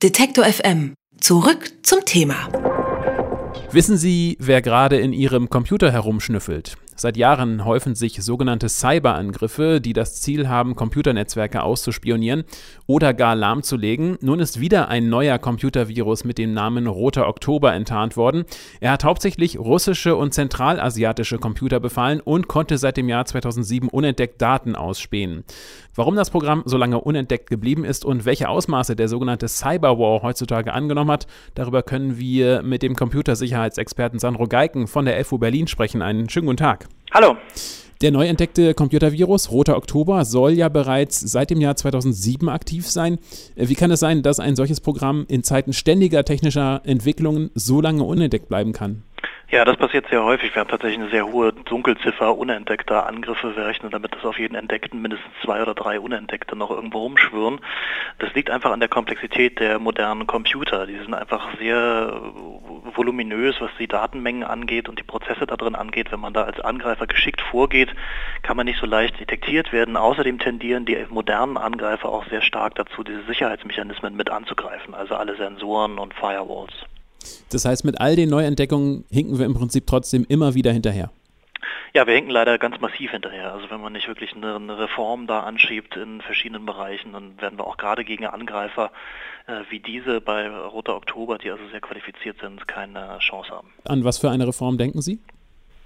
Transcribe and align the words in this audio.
Detektor 0.00 0.44
FM. 0.44 0.94
Zurück 1.20 1.72
zum 1.82 2.04
Thema. 2.04 2.48
Wissen 3.72 3.96
Sie, 3.96 4.36
wer 4.38 4.62
gerade 4.62 4.96
in 4.96 5.12
Ihrem 5.12 5.50
Computer 5.50 5.90
herumschnüffelt? 5.90 6.76
Seit 7.00 7.16
Jahren 7.16 7.64
häufen 7.64 7.94
sich 7.94 8.24
sogenannte 8.24 8.68
Cyberangriffe, 8.68 9.80
die 9.80 9.92
das 9.92 10.20
Ziel 10.20 10.48
haben, 10.48 10.74
Computernetzwerke 10.74 11.62
auszuspionieren 11.62 12.42
oder 12.88 13.14
gar 13.14 13.36
lahmzulegen. 13.36 14.18
Nun 14.20 14.40
ist 14.40 14.58
wieder 14.58 14.88
ein 14.88 15.08
neuer 15.08 15.38
Computervirus 15.38 16.24
mit 16.24 16.38
dem 16.38 16.52
Namen 16.52 16.88
Roter 16.88 17.28
Oktober 17.28 17.72
enttarnt 17.72 18.16
worden. 18.16 18.46
Er 18.80 18.90
hat 18.90 19.04
hauptsächlich 19.04 19.60
russische 19.60 20.16
und 20.16 20.34
zentralasiatische 20.34 21.38
Computer 21.38 21.78
befallen 21.78 22.18
und 22.18 22.48
konnte 22.48 22.78
seit 22.78 22.96
dem 22.96 23.08
Jahr 23.08 23.26
2007 23.26 23.88
unentdeckt 23.88 24.42
Daten 24.42 24.74
ausspähen. 24.74 25.44
Warum 25.94 26.16
das 26.16 26.30
Programm 26.30 26.64
so 26.64 26.78
lange 26.78 27.00
unentdeckt 27.00 27.48
geblieben 27.48 27.84
ist 27.84 28.04
und 28.04 28.24
welche 28.24 28.48
Ausmaße 28.48 28.96
der 28.96 29.06
sogenannte 29.06 29.46
Cyberwar 29.46 30.22
heutzutage 30.22 30.72
angenommen 30.72 31.12
hat, 31.12 31.28
darüber 31.54 31.84
können 31.84 32.18
wir 32.18 32.62
mit 32.62 32.82
dem 32.82 32.96
Computersicherheitsexperten 32.96 34.18
Sandro 34.18 34.48
Geiken 34.48 34.88
von 34.88 35.04
der 35.04 35.24
FU 35.24 35.38
Berlin 35.38 35.68
sprechen. 35.68 36.02
Einen 36.02 36.28
schönen 36.28 36.46
guten 36.46 36.56
Tag. 36.56 36.87
Hallo. 37.20 37.36
Der 38.00 38.12
neu 38.12 38.28
entdeckte 38.28 38.74
Computervirus 38.74 39.50
Roter 39.50 39.76
Oktober 39.76 40.24
soll 40.24 40.52
ja 40.52 40.68
bereits 40.68 41.18
seit 41.18 41.50
dem 41.50 41.60
Jahr 41.60 41.74
2007 41.74 42.48
aktiv 42.48 42.88
sein. 42.88 43.18
Wie 43.56 43.74
kann 43.74 43.90
es 43.90 43.98
sein, 43.98 44.22
dass 44.22 44.38
ein 44.38 44.54
solches 44.54 44.78
Programm 44.78 45.24
in 45.26 45.42
Zeiten 45.42 45.72
ständiger 45.72 46.24
technischer 46.24 46.80
Entwicklungen 46.84 47.50
so 47.56 47.80
lange 47.80 48.04
unentdeckt 48.04 48.48
bleiben 48.48 48.72
kann? 48.72 49.02
Ja, 49.50 49.64
das 49.64 49.78
passiert 49.78 50.06
sehr 50.10 50.22
häufig. 50.24 50.54
Wir 50.54 50.60
haben 50.60 50.68
tatsächlich 50.68 51.00
eine 51.00 51.08
sehr 51.08 51.26
hohe 51.26 51.54
Dunkelziffer 51.54 52.36
unentdeckter 52.36 53.06
Angriffe. 53.06 53.56
Wir 53.56 53.64
rechnen 53.64 53.90
damit, 53.90 54.14
dass 54.14 54.22
auf 54.26 54.38
jeden 54.38 54.54
Entdeckten 54.54 55.00
mindestens 55.00 55.32
zwei 55.42 55.62
oder 55.62 55.72
drei 55.74 55.98
Unentdeckte 55.98 56.54
noch 56.54 56.70
irgendwo 56.70 56.98
rumschwirren. 56.98 57.58
Das 58.18 58.34
liegt 58.34 58.50
einfach 58.50 58.70
an 58.72 58.80
der 58.80 58.90
Komplexität 58.90 59.58
der 59.58 59.78
modernen 59.78 60.26
Computer. 60.26 60.86
Die 60.86 60.98
sind 60.98 61.14
einfach 61.14 61.48
sehr 61.58 62.20
voluminös, 62.94 63.58
was 63.58 63.70
die 63.78 63.88
Datenmengen 63.88 64.44
angeht 64.44 64.86
und 64.86 64.98
die 64.98 65.02
Prozesse 65.04 65.46
da 65.46 65.56
drin 65.56 65.76
angeht. 65.76 66.12
Wenn 66.12 66.20
man 66.20 66.34
da 66.34 66.42
als 66.42 66.60
Angreifer 66.60 67.06
geschickt 67.06 67.40
vorgeht, 67.40 67.94
kann 68.42 68.58
man 68.58 68.66
nicht 68.66 68.78
so 68.78 68.84
leicht 68.84 69.18
detektiert 69.18 69.72
werden. 69.72 69.96
Außerdem 69.96 70.40
tendieren 70.40 70.84
die 70.84 71.06
modernen 71.08 71.56
Angreifer 71.56 72.10
auch 72.10 72.26
sehr 72.26 72.42
stark 72.42 72.74
dazu, 72.74 73.02
diese 73.02 73.22
Sicherheitsmechanismen 73.22 74.14
mit 74.14 74.28
anzugreifen, 74.28 74.92
also 74.92 75.14
alle 75.14 75.36
Sensoren 75.36 75.96
und 75.96 76.12
Firewalls. 76.12 76.74
Das 77.50 77.64
heißt, 77.64 77.84
mit 77.84 78.00
all 78.00 78.16
den 78.16 78.30
Neuentdeckungen 78.30 79.04
hinken 79.10 79.38
wir 79.38 79.46
im 79.46 79.54
Prinzip 79.54 79.86
trotzdem 79.86 80.24
immer 80.28 80.54
wieder 80.54 80.72
hinterher. 80.72 81.10
Ja, 81.94 82.06
wir 82.06 82.14
hinken 82.14 82.30
leider 82.30 82.58
ganz 82.58 82.80
massiv 82.80 83.10
hinterher. 83.10 83.52
Also 83.52 83.70
wenn 83.70 83.80
man 83.80 83.94
nicht 83.94 84.08
wirklich 84.08 84.34
eine, 84.34 84.56
eine, 84.56 84.78
Reform 84.78 85.26
da 85.26 85.40
anschiebt 85.40 85.96
in 85.96 86.20
verschiedenen 86.20 86.66
Bereichen, 86.66 87.12
dann 87.12 87.40
werden 87.40 87.58
wir 87.58 87.66
auch 87.66 87.78
gerade 87.78 88.04
gegen 88.04 88.26
Angreifer 88.26 88.90
äh, 89.46 89.62
wie 89.70 89.80
diese 89.80 90.20
bei 90.20 90.48
Roter 90.48 90.94
Oktober, 90.94 91.38
die 91.38 91.50
also 91.50 91.66
sehr 91.70 91.80
qualifiziert 91.80 92.38
sind, 92.40 92.68
keine 92.68 93.18
Chance 93.20 93.50
haben. 93.50 93.72
An 93.84 94.04
was 94.04 94.18
für 94.18 94.30
eine 94.30 94.46
Reform 94.46 94.76
denken 94.76 95.00
Sie? 95.00 95.18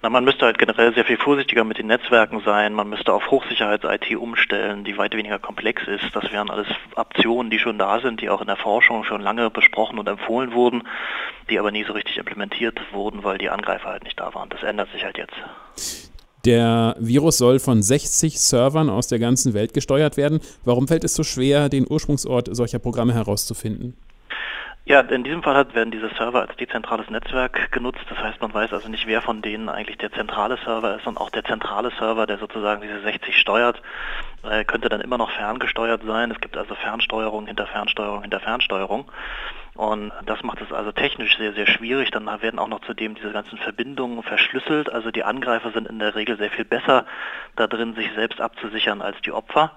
Na, 0.03 0.11
man 0.11 0.25
müsste 0.25 0.47
halt 0.47 0.59
generell 0.59 0.93
sehr 0.95 1.05
viel 1.05 1.17
vorsichtiger 1.17 1.63
mit 1.63 1.79
den 1.79 1.87
Netzwerken 1.87 2.43
sein. 2.45 2.75
Man 2.75 2.89
müsste 2.89 3.13
auf 3.13 3.31
Hochsicherheits-IT 3.31 4.17
umstellen, 4.17 4.83
die 4.83 4.99
weit 4.99 5.17
weniger 5.17 5.39
komplex 5.39 5.85
ist. 5.87 6.05
Das 6.13 6.33
wären 6.33 6.51
alles 6.51 6.67
Optionen, 6.97 7.51
die 7.53 7.61
schon 7.61 7.79
da 7.79 8.01
sind, 8.01 8.21
die 8.21 8.29
auch 8.29 8.41
in 8.41 8.49
der 8.49 8.57
Forschung 8.57 9.05
schon 9.05 9.21
lange 9.21 9.49
besprochen 9.49 10.01
und 10.01 10.09
empfohlen 10.09 10.53
wurden, 10.55 10.83
die 11.49 11.59
aber 11.61 11.71
nie 11.71 11.85
so 11.85 11.93
richtig 11.93 12.19
implementiert 12.19 12.81
wurden, 12.93 13.23
weil 13.23 13.39
die 13.39 13.49
Angreifer 13.49 13.91
halt 13.91 14.03
nicht 14.03 14.19
da 14.19 14.35
waren. 14.35 14.49
Das 14.49 14.65
ändert 14.65 14.91
sich 14.91 15.05
halt 15.05 15.19
jetzt. 15.19 15.37
Der 16.45 16.97
Virus 16.99 17.39
soll 17.39 17.61
von 17.61 17.81
60 17.81 18.41
Servern 18.41 18.91
aus 18.91 19.07
der 19.07 19.21
ganzen 19.21 19.55
Welt 19.55 19.73
gesteuert 19.73 20.17
werden. 20.17 20.41
Warum 20.65 20.89
fällt 20.89 21.05
es 21.05 21.15
so 21.15 21.23
schwer, 21.23 21.69
den 21.69 21.87
Ursprungsort 21.89 22.49
solcher 22.51 22.81
Programme 22.81 23.15
herauszufinden? 23.15 23.97
Ja, 24.85 25.01
in 25.01 25.23
diesem 25.23 25.45
Fall 25.45 25.65
werden 25.75 25.93
diese 25.93 26.09
Server 26.17 26.41
als 26.41 26.57
dezentrales 26.57 27.09
Netzwerk 27.09 27.71
genutzt. 27.71 28.05
Das 28.09 28.19
heißt, 28.19 28.41
man 28.41 28.53
weiß 28.53 28.73
also 28.73 28.89
nicht, 28.89 29.07
wer 29.07 29.23
von 29.23 29.41
denen 29.41 29.69
eigentlich 29.69 29.99
der 29.99 30.11
zentrale 30.11 30.59
Server 30.65 30.97
ist 30.97 31.07
und 31.07 31.19
auch 31.19 31.31
der 31.31 31.45
zentrale 31.45 31.93
Server, 32.01 32.27
der 32.27 32.39
sozusagen 32.39 32.83
diese 32.83 33.01
60 33.01 33.39
steuert, 33.39 33.81
äh, 34.43 34.65
könnte 34.65 34.89
dann 34.89 35.01
immer 35.01 35.19
noch 35.19 35.31
ferngesteuert 35.31 36.03
sein. 36.05 36.33
Es 36.33 36.41
gibt 36.41 36.57
also 36.57 36.75
Fernsteuerung 36.75 37.47
hinter 37.47 37.69
Fernsteuerung 37.69 38.23
hinter 38.23 38.41
Fernsteuerung. 38.41 39.09
Und 39.75 40.13
das 40.27 40.43
macht 40.43 40.61
es 40.61 40.73
also 40.73 40.91
technisch 40.91 41.39
sehr, 41.39 41.53
sehr 41.53 41.67
schwierig. 41.69 42.11
Dann 42.11 42.27
werden 42.43 42.59
auch 42.59 42.69
noch 42.69 42.81
zudem 42.81 43.15
diese 43.15 43.31
ganzen 43.31 43.59
Verbindungen 43.59 44.23
verschlüsselt. 44.25 44.93
Also 44.93 45.13
die 45.13 45.23
Angreifer 45.23 45.71
sind 45.71 45.89
in 45.89 46.01
der 46.01 46.17
Regel 46.17 46.37
sehr 46.37 46.51
viel 46.51 46.65
besser 46.65 47.07
da 47.55 47.69
drin, 47.69 47.95
sich 47.95 48.11
selbst 48.15 48.41
abzusichern 48.41 49.01
als 49.01 49.17
die 49.23 49.33
Opfer. 49.33 49.71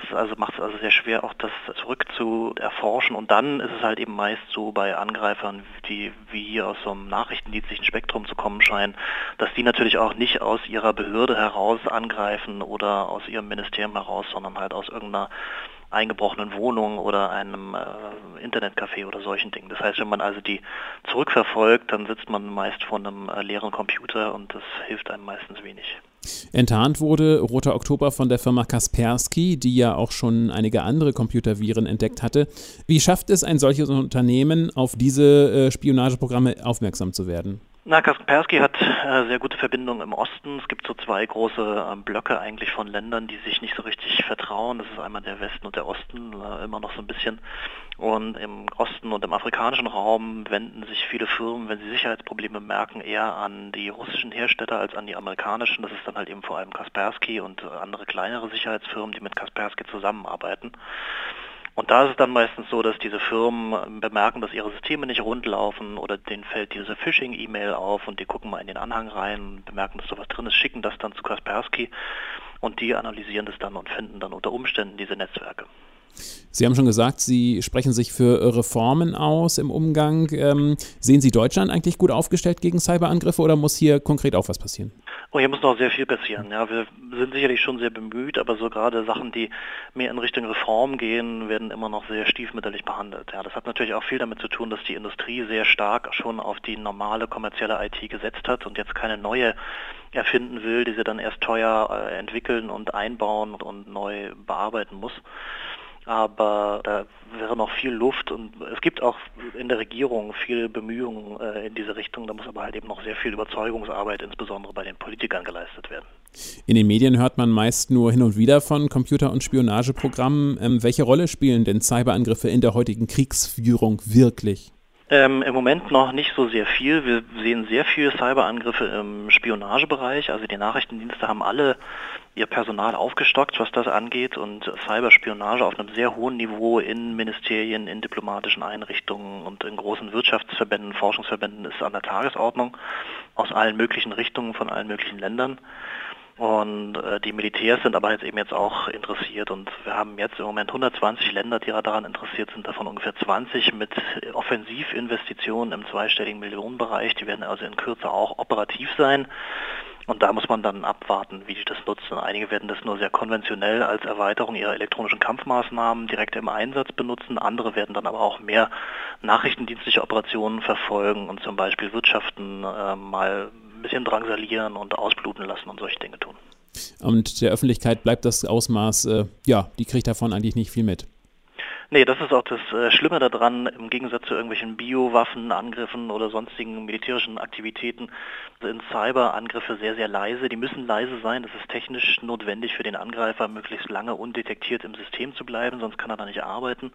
Das 0.00 0.12
also 0.12 0.34
macht 0.36 0.54
es 0.54 0.60
also 0.60 0.76
sehr 0.78 0.90
schwer, 0.90 1.24
auch 1.24 1.34
das 1.34 1.50
zurück 1.80 2.04
zu 2.16 2.54
erforschen. 2.58 3.14
Und 3.16 3.30
dann 3.30 3.60
ist 3.60 3.70
es 3.76 3.82
halt 3.82 4.00
eben 4.00 4.14
meist 4.14 4.42
so 4.50 4.72
bei 4.72 4.96
Angreifern, 4.96 5.64
die 5.88 6.12
wie 6.30 6.42
hier 6.42 6.66
aus 6.66 6.76
so 6.84 6.90
einem 6.90 7.08
nachrichtendienstlichen 7.08 7.84
Spektrum 7.84 8.26
zu 8.26 8.34
kommen 8.34 8.60
scheinen, 8.60 8.96
dass 9.38 9.52
die 9.54 9.62
natürlich 9.62 9.98
auch 9.98 10.14
nicht 10.14 10.42
aus 10.42 10.60
ihrer 10.66 10.92
Behörde 10.92 11.36
heraus 11.36 11.80
angreifen 11.86 12.60
oder 12.60 13.08
aus 13.08 13.26
ihrem 13.28 13.48
Ministerium 13.48 13.92
heraus, 13.92 14.26
sondern 14.32 14.58
halt 14.58 14.74
aus 14.74 14.88
irgendeiner 14.88 15.30
eingebrochenen 15.94 16.52
Wohnung 16.54 16.98
oder 16.98 17.30
einem 17.30 17.74
äh, 17.74 18.44
Internetcafé 18.44 19.06
oder 19.06 19.20
solchen 19.20 19.52
Dingen. 19.52 19.68
Das 19.68 19.80
heißt, 19.80 19.98
wenn 20.00 20.08
man 20.08 20.20
also 20.20 20.40
die 20.40 20.60
zurückverfolgt, 21.08 21.92
dann 21.92 22.06
sitzt 22.06 22.28
man 22.28 22.46
meist 22.46 22.82
vor 22.84 22.98
einem 22.98 23.28
äh, 23.28 23.42
leeren 23.42 23.70
Computer 23.70 24.34
und 24.34 24.54
das 24.54 24.64
hilft 24.86 25.10
einem 25.10 25.24
meistens 25.24 25.62
wenig. 25.62 25.86
Enttarnt 26.52 27.00
wurde 27.00 27.40
Roter 27.40 27.74
Oktober 27.74 28.10
von 28.10 28.28
der 28.28 28.38
Firma 28.38 28.64
Kaspersky, 28.64 29.56
die 29.56 29.74
ja 29.74 29.94
auch 29.94 30.12
schon 30.12 30.50
einige 30.50 30.82
andere 30.82 31.12
Computerviren 31.12 31.86
entdeckt 31.86 32.22
hatte. 32.22 32.48
Wie 32.86 33.00
schafft 33.00 33.30
es 33.30 33.44
ein 33.44 33.58
solches 33.58 33.88
Unternehmen, 33.88 34.70
auf 34.74 34.96
diese 34.96 35.66
äh, 35.66 35.70
Spionageprogramme 35.70 36.64
aufmerksam 36.64 37.12
zu 37.12 37.26
werden? 37.26 37.60
Na, 37.86 38.00
Kaspersky 38.00 38.60
hat 38.60 38.80
äh, 38.80 39.26
sehr 39.26 39.38
gute 39.38 39.58
Verbindungen 39.58 40.00
im 40.00 40.14
Osten. 40.14 40.58
Es 40.58 40.68
gibt 40.68 40.86
so 40.86 40.94
zwei 40.94 41.26
große 41.26 41.86
äh, 41.92 41.96
Blöcke 41.96 42.40
eigentlich 42.40 42.70
von 42.70 42.86
Ländern, 42.86 43.26
die 43.26 43.36
sich 43.44 43.60
nicht 43.60 43.74
so 43.76 43.82
richtig 43.82 44.24
vertrauen. 44.24 44.78
Das 44.78 44.86
ist 44.90 44.98
einmal 44.98 45.20
der 45.20 45.38
Westen 45.38 45.66
und 45.66 45.76
der 45.76 45.86
Osten, 45.86 46.32
äh, 46.32 46.64
immer 46.64 46.80
noch 46.80 46.94
so 46.94 47.02
ein 47.02 47.06
bisschen. 47.06 47.40
Und 47.98 48.38
im 48.38 48.68
Osten 48.78 49.12
und 49.12 49.22
im 49.22 49.34
afrikanischen 49.34 49.86
Raum 49.86 50.48
wenden 50.48 50.84
sich 50.86 51.06
viele 51.08 51.26
Firmen, 51.26 51.68
wenn 51.68 51.78
sie 51.78 51.90
Sicherheitsprobleme 51.90 52.58
merken, 52.58 53.02
eher 53.02 53.34
an 53.36 53.70
die 53.72 53.90
russischen 53.90 54.32
Hersteller 54.32 54.78
als 54.78 54.94
an 54.94 55.06
die 55.06 55.14
amerikanischen. 55.14 55.82
Das 55.82 55.92
ist 55.92 56.06
dann 56.06 56.14
halt 56.14 56.30
eben 56.30 56.42
vor 56.42 56.56
allem 56.56 56.72
Kaspersky 56.72 57.40
und 57.40 57.62
äh, 57.64 57.66
andere 57.66 58.06
kleinere 58.06 58.48
Sicherheitsfirmen, 58.48 59.12
die 59.12 59.20
mit 59.20 59.36
Kaspersky 59.36 59.84
zusammenarbeiten. 59.90 60.72
Und 61.74 61.90
da 61.90 62.04
ist 62.04 62.12
es 62.12 62.16
dann 62.16 62.30
meistens 62.30 62.66
so, 62.70 62.82
dass 62.82 62.96
diese 62.98 63.18
Firmen 63.18 63.74
ähm, 63.86 64.00
bemerken, 64.00 64.40
dass 64.40 64.52
ihre 64.52 64.70
Systeme 64.70 65.06
nicht 65.06 65.20
rund 65.20 65.44
laufen 65.44 65.98
oder 65.98 66.16
denen 66.16 66.44
fällt 66.44 66.72
diese 66.74 66.94
Phishing-E-Mail 66.94 67.74
auf 67.74 68.06
und 68.06 68.20
die 68.20 68.24
gucken 68.24 68.50
mal 68.50 68.60
in 68.60 68.68
den 68.68 68.76
Anhang 68.76 69.08
rein, 69.08 69.62
bemerken, 69.66 69.98
dass 69.98 70.08
sowas 70.08 70.28
drin 70.28 70.46
ist, 70.46 70.54
schicken 70.54 70.82
das 70.82 70.94
dann 70.98 71.12
zu 71.12 71.22
Kaspersky 71.22 71.90
und 72.60 72.80
die 72.80 72.94
analysieren 72.94 73.46
das 73.46 73.56
dann 73.58 73.74
und 73.74 73.88
finden 73.88 74.20
dann 74.20 74.32
unter 74.32 74.52
Umständen 74.52 74.96
diese 74.96 75.16
Netzwerke. 75.16 75.66
Sie 76.52 76.64
haben 76.64 76.76
schon 76.76 76.86
gesagt, 76.86 77.18
Sie 77.20 77.60
sprechen 77.62 77.92
sich 77.92 78.12
für 78.12 78.56
Reformen 78.56 79.16
aus 79.16 79.58
im 79.58 79.72
Umgang. 79.72 80.28
Ähm, 80.32 80.76
sehen 81.00 81.20
Sie 81.20 81.32
Deutschland 81.32 81.72
eigentlich 81.72 81.98
gut 81.98 82.12
aufgestellt 82.12 82.60
gegen 82.60 82.78
Cyberangriffe 82.78 83.42
oder 83.42 83.56
muss 83.56 83.74
hier 83.74 83.98
konkret 83.98 84.36
auch 84.36 84.48
was 84.48 84.58
passieren? 84.58 84.92
Oh, 85.36 85.40
hier 85.40 85.48
muss 85.48 85.62
noch 85.62 85.76
sehr 85.76 85.90
viel 85.90 86.06
passieren. 86.06 86.52
Ja, 86.52 86.70
wir 86.70 86.86
sind 87.10 87.34
sicherlich 87.34 87.60
schon 87.60 87.80
sehr 87.80 87.90
bemüht, 87.90 88.38
aber 88.38 88.54
so 88.54 88.70
gerade 88.70 89.02
Sachen, 89.02 89.32
die 89.32 89.50
mehr 89.92 90.12
in 90.12 90.18
Richtung 90.18 90.44
Reform 90.44 90.96
gehen, 90.96 91.48
werden 91.48 91.72
immer 91.72 91.88
noch 91.88 92.06
sehr 92.06 92.24
stiefmütterlich 92.26 92.84
behandelt. 92.84 93.32
Ja, 93.32 93.42
das 93.42 93.52
hat 93.56 93.66
natürlich 93.66 93.94
auch 93.94 94.04
viel 94.04 94.18
damit 94.18 94.38
zu 94.38 94.46
tun, 94.46 94.70
dass 94.70 94.84
die 94.84 94.94
Industrie 94.94 95.42
sehr 95.42 95.64
stark 95.64 96.14
schon 96.14 96.38
auf 96.38 96.60
die 96.60 96.76
normale 96.76 97.26
kommerzielle 97.26 97.84
IT 97.84 98.08
gesetzt 98.08 98.46
hat 98.46 98.64
und 98.64 98.78
jetzt 98.78 98.94
keine 98.94 99.18
neue 99.18 99.56
erfinden 100.12 100.62
will, 100.62 100.84
die 100.84 100.92
sie 100.92 101.02
dann 101.02 101.18
erst 101.18 101.40
teuer 101.40 101.88
äh, 101.90 102.16
entwickeln 102.16 102.70
und 102.70 102.94
einbauen 102.94 103.54
und 103.54 103.88
neu 103.88 104.30
bearbeiten 104.36 104.94
muss 104.94 105.20
aber 106.06 106.80
da 106.84 107.06
wäre 107.38 107.56
noch 107.56 107.70
viel 107.70 107.90
Luft 107.90 108.30
und 108.30 108.52
es 108.72 108.80
gibt 108.80 109.02
auch 109.02 109.16
in 109.58 109.68
der 109.68 109.78
Regierung 109.78 110.34
viele 110.44 110.68
Bemühungen 110.68 111.40
äh, 111.40 111.66
in 111.66 111.74
diese 111.74 111.96
Richtung. 111.96 112.26
Da 112.26 112.34
muss 112.34 112.46
aber 112.46 112.62
halt 112.62 112.76
eben 112.76 112.88
noch 112.88 113.02
sehr 113.02 113.16
viel 113.16 113.32
Überzeugungsarbeit, 113.32 114.22
insbesondere 114.22 114.72
bei 114.72 114.84
den 114.84 114.96
Politikern, 114.96 115.44
geleistet 115.44 115.90
werden. 115.90 116.04
In 116.66 116.74
den 116.74 116.86
Medien 116.86 117.18
hört 117.18 117.38
man 117.38 117.50
meist 117.50 117.90
nur 117.90 118.12
hin 118.12 118.22
und 118.22 118.36
wieder 118.36 118.60
von 118.60 118.88
Computer- 118.88 119.32
und 119.32 119.42
Spionageprogrammen. 119.42 120.58
Ähm, 120.60 120.82
welche 120.82 121.02
Rolle 121.02 121.28
spielen 121.28 121.64
denn 121.64 121.80
Cyberangriffe 121.80 122.48
in 122.48 122.60
der 122.60 122.74
heutigen 122.74 123.06
Kriegsführung 123.06 124.00
wirklich? 124.04 124.72
Ähm, 125.10 125.42
Im 125.42 125.54
Moment 125.54 125.90
noch 125.90 126.12
nicht 126.12 126.32
so 126.34 126.48
sehr 126.48 126.66
viel. 126.66 127.04
Wir 127.04 127.22
sehen 127.42 127.66
sehr 127.68 127.84
viele 127.84 128.10
Cyberangriffe 128.12 128.86
im 128.86 129.30
Spionagebereich. 129.30 130.30
Also 130.30 130.46
die 130.46 130.56
Nachrichtendienste 130.56 131.28
haben 131.28 131.42
alle 131.42 131.76
ihr 132.34 132.46
Personal 132.46 132.94
aufgestockt, 132.94 133.60
was 133.60 133.70
das 133.70 133.86
angeht 133.86 134.36
und 134.36 134.70
Cyberspionage 134.86 135.64
auf 135.64 135.78
einem 135.78 135.94
sehr 135.94 136.16
hohen 136.16 136.36
Niveau 136.36 136.80
in 136.80 137.14
Ministerien, 137.14 137.86
in 137.86 138.00
diplomatischen 138.00 138.62
Einrichtungen 138.62 139.46
und 139.46 139.62
in 139.62 139.76
großen 139.76 140.12
Wirtschaftsverbänden, 140.12 140.94
Forschungsverbänden 140.94 141.64
ist 141.66 141.82
an 141.82 141.92
der 141.92 142.02
Tagesordnung 142.02 142.76
aus 143.36 143.52
allen 143.52 143.76
möglichen 143.76 144.12
Richtungen 144.12 144.54
von 144.54 144.68
allen 144.68 144.88
möglichen 144.88 145.18
Ländern. 145.18 145.60
Und 146.36 146.96
äh, 146.96 147.20
die 147.20 147.32
Militärs 147.32 147.80
sind 147.84 147.94
aber 147.94 148.10
jetzt 148.10 148.24
eben 148.24 148.38
jetzt 148.38 148.52
auch 148.52 148.88
interessiert 148.88 149.52
und 149.52 149.70
wir 149.84 149.94
haben 149.94 150.18
jetzt 150.18 150.40
im 150.40 150.46
Moment 150.46 150.70
120 150.70 151.30
Länder, 151.30 151.60
die 151.60 151.70
daran 151.70 152.04
interessiert 152.04 152.50
sind, 152.52 152.66
davon 152.66 152.88
ungefähr 152.88 153.14
20 153.14 153.72
mit 153.74 153.90
Offensivinvestitionen 154.32 155.72
im 155.72 155.86
zweistelligen 155.86 156.40
Millionenbereich. 156.40 157.14
Die 157.14 157.28
werden 157.28 157.44
also 157.44 157.64
in 157.64 157.76
Kürze 157.76 158.10
auch 158.10 158.38
operativ 158.38 158.90
sein. 158.98 159.28
Und 160.06 160.22
da 160.22 160.32
muss 160.32 160.48
man 160.48 160.62
dann 160.62 160.84
abwarten, 160.84 161.42
wie 161.46 161.54
die 161.54 161.64
das 161.64 161.78
nutzen. 161.86 162.14
Einige 162.18 162.50
werden 162.50 162.68
das 162.68 162.84
nur 162.84 162.98
sehr 162.98 163.10
konventionell 163.10 163.82
als 163.82 164.04
Erweiterung 164.04 164.54
ihrer 164.54 164.74
elektronischen 164.74 165.18
Kampfmaßnahmen 165.18 166.08
direkt 166.08 166.36
im 166.36 166.48
Einsatz 166.48 166.92
benutzen. 166.92 167.38
Andere 167.38 167.74
werden 167.74 167.94
dann 167.94 168.06
aber 168.06 168.20
auch 168.20 168.38
mehr 168.40 168.70
nachrichtendienstliche 169.22 170.02
Operationen 170.02 170.60
verfolgen 170.60 171.28
und 171.28 171.42
zum 171.42 171.56
Beispiel 171.56 171.92
Wirtschaften 171.92 172.64
äh, 172.64 172.96
mal 172.96 173.50
ein 173.76 173.82
bisschen 173.82 174.04
drangsalieren 174.04 174.76
und 174.76 174.98
ausbluten 174.98 175.46
lassen 175.46 175.70
und 175.70 175.80
solche 175.80 175.98
Dinge 175.98 176.18
tun. 176.18 176.34
Und 177.00 177.40
der 177.40 177.52
Öffentlichkeit 177.52 178.02
bleibt 178.02 178.24
das 178.24 178.44
Ausmaß, 178.44 179.06
äh, 179.06 179.24
ja, 179.46 179.70
die 179.78 179.84
kriegt 179.84 180.06
davon 180.06 180.32
eigentlich 180.32 180.56
nicht 180.56 180.70
viel 180.70 180.84
mit. 180.84 181.06
Nee, 181.94 182.04
das 182.04 182.20
ist 182.20 182.32
auch 182.32 182.42
das 182.42 182.58
äh, 182.72 182.90
Schlimme 182.90 183.20
daran, 183.20 183.68
im 183.68 183.88
Gegensatz 183.88 184.26
zu 184.26 184.34
irgendwelchen 184.34 184.76
Biowaffen, 184.76 185.52
Angriffen 185.52 186.10
oder 186.10 186.28
sonstigen 186.28 186.84
militärischen 186.86 187.38
Aktivitäten 187.38 188.10
sind 188.60 188.82
Cyberangriffe 188.90 189.76
sehr, 189.76 189.94
sehr 189.94 190.08
leise. 190.08 190.48
Die 190.48 190.56
müssen 190.56 190.88
leise 190.88 191.20
sein. 191.20 191.44
Das 191.44 191.52
ist 191.54 191.68
technisch 191.68 192.20
notwendig 192.20 192.74
für 192.74 192.82
den 192.82 192.96
Angreifer, 192.96 193.46
möglichst 193.46 193.88
lange 193.90 194.16
undetektiert 194.16 194.82
im 194.82 194.96
System 194.96 195.36
zu 195.36 195.44
bleiben, 195.44 195.78
sonst 195.78 195.96
kann 195.96 196.10
er 196.10 196.16
da 196.16 196.26
nicht 196.26 196.42
arbeiten. 196.42 196.90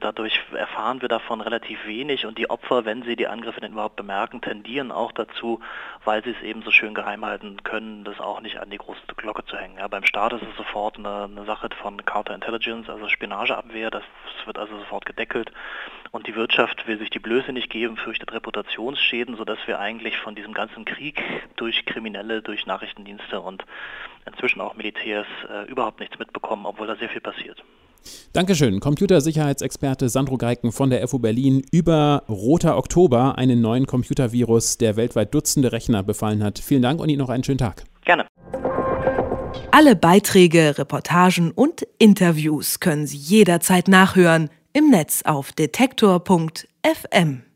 Dadurch 0.00 0.40
erfahren 0.52 1.02
wir 1.02 1.08
davon 1.08 1.40
relativ 1.40 1.84
wenig 1.84 2.24
und 2.24 2.38
die 2.38 2.48
Opfer, 2.50 2.84
wenn 2.84 3.02
sie 3.02 3.16
die 3.16 3.26
Angriffe 3.26 3.60
denn 3.60 3.72
überhaupt 3.72 3.96
bemerken, 3.96 4.40
tendieren 4.40 4.92
auch 4.92 5.10
dazu, 5.10 5.60
weil 6.04 6.22
sie 6.22 6.30
es 6.30 6.40
eben 6.42 6.62
so 6.62 6.70
schön 6.70 6.94
geheim 6.94 7.24
halten 7.24 7.64
können, 7.64 8.04
das 8.04 8.20
auch 8.20 8.40
nicht 8.40 8.58
an 8.58 8.70
die 8.70 8.78
große 8.78 9.00
Glocke 9.16 9.44
zu 9.44 9.56
hängen. 9.56 9.78
Ja, 9.78 9.88
beim 9.88 10.04
Staat 10.04 10.34
ist 10.34 10.42
es 10.42 10.56
sofort 10.56 10.98
eine, 10.98 11.24
eine 11.24 11.44
Sache 11.46 11.68
von 11.82 12.04
Counterintelligence, 12.04 12.88
also 12.88 13.08
Spionageabwehr, 13.08 13.90
das 13.90 14.04
wird 14.44 14.56
also 14.56 14.78
sofort 14.78 15.04
gedeckelt 15.04 15.50
und 16.12 16.28
die 16.28 16.36
Wirtschaft 16.36 16.86
will 16.86 16.98
sich 16.98 17.10
die 17.10 17.18
Blöße 17.18 17.52
nicht 17.52 17.68
geben, 17.68 17.96
fürchtet 17.96 18.32
Reputationsschäden, 18.32 19.36
sodass 19.36 19.58
wir 19.66 19.80
eigentlich 19.80 20.16
von 20.18 20.36
diesem 20.36 20.54
ganzen 20.54 20.84
Krieg 20.84 21.22
durch 21.56 21.84
Kriminelle, 21.86 22.40
durch 22.40 22.66
Nachrichtendienste 22.66 23.40
und 23.40 23.64
inzwischen 24.26 24.60
auch 24.60 24.74
Militärs 24.74 25.26
äh, 25.50 25.64
überhaupt 25.68 25.98
nichts 25.98 26.18
mitbekommen, 26.20 26.66
obwohl 26.66 26.86
da 26.86 26.94
sehr 26.94 27.08
viel 27.08 27.20
passiert. 27.20 27.64
Dankeschön. 28.32 28.80
Computersicherheitsexperte 28.80 30.08
Sandro 30.08 30.36
Geiken 30.36 30.72
von 30.72 30.90
der 30.90 31.06
FU 31.08 31.18
Berlin 31.18 31.62
über 31.70 32.22
Roter 32.28 32.76
Oktober, 32.76 33.38
einen 33.38 33.60
neuen 33.60 33.86
Computervirus, 33.86 34.78
der 34.78 34.96
weltweit 34.96 35.34
Dutzende 35.34 35.72
Rechner 35.72 36.02
befallen 36.02 36.42
hat. 36.42 36.58
Vielen 36.58 36.82
Dank 36.82 37.00
und 37.00 37.08
Ihnen 37.08 37.20
noch 37.20 37.30
einen 37.30 37.44
schönen 37.44 37.58
Tag. 37.58 37.84
Gerne. 38.04 38.26
Alle 39.70 39.96
Beiträge, 39.96 40.78
Reportagen 40.78 41.50
und 41.50 41.86
Interviews 41.98 42.80
können 42.80 43.06
Sie 43.06 43.16
jederzeit 43.16 43.88
nachhören 43.88 44.50
im 44.72 44.90
Netz 44.90 45.22
auf 45.24 45.52
detektor.fm. 45.52 47.42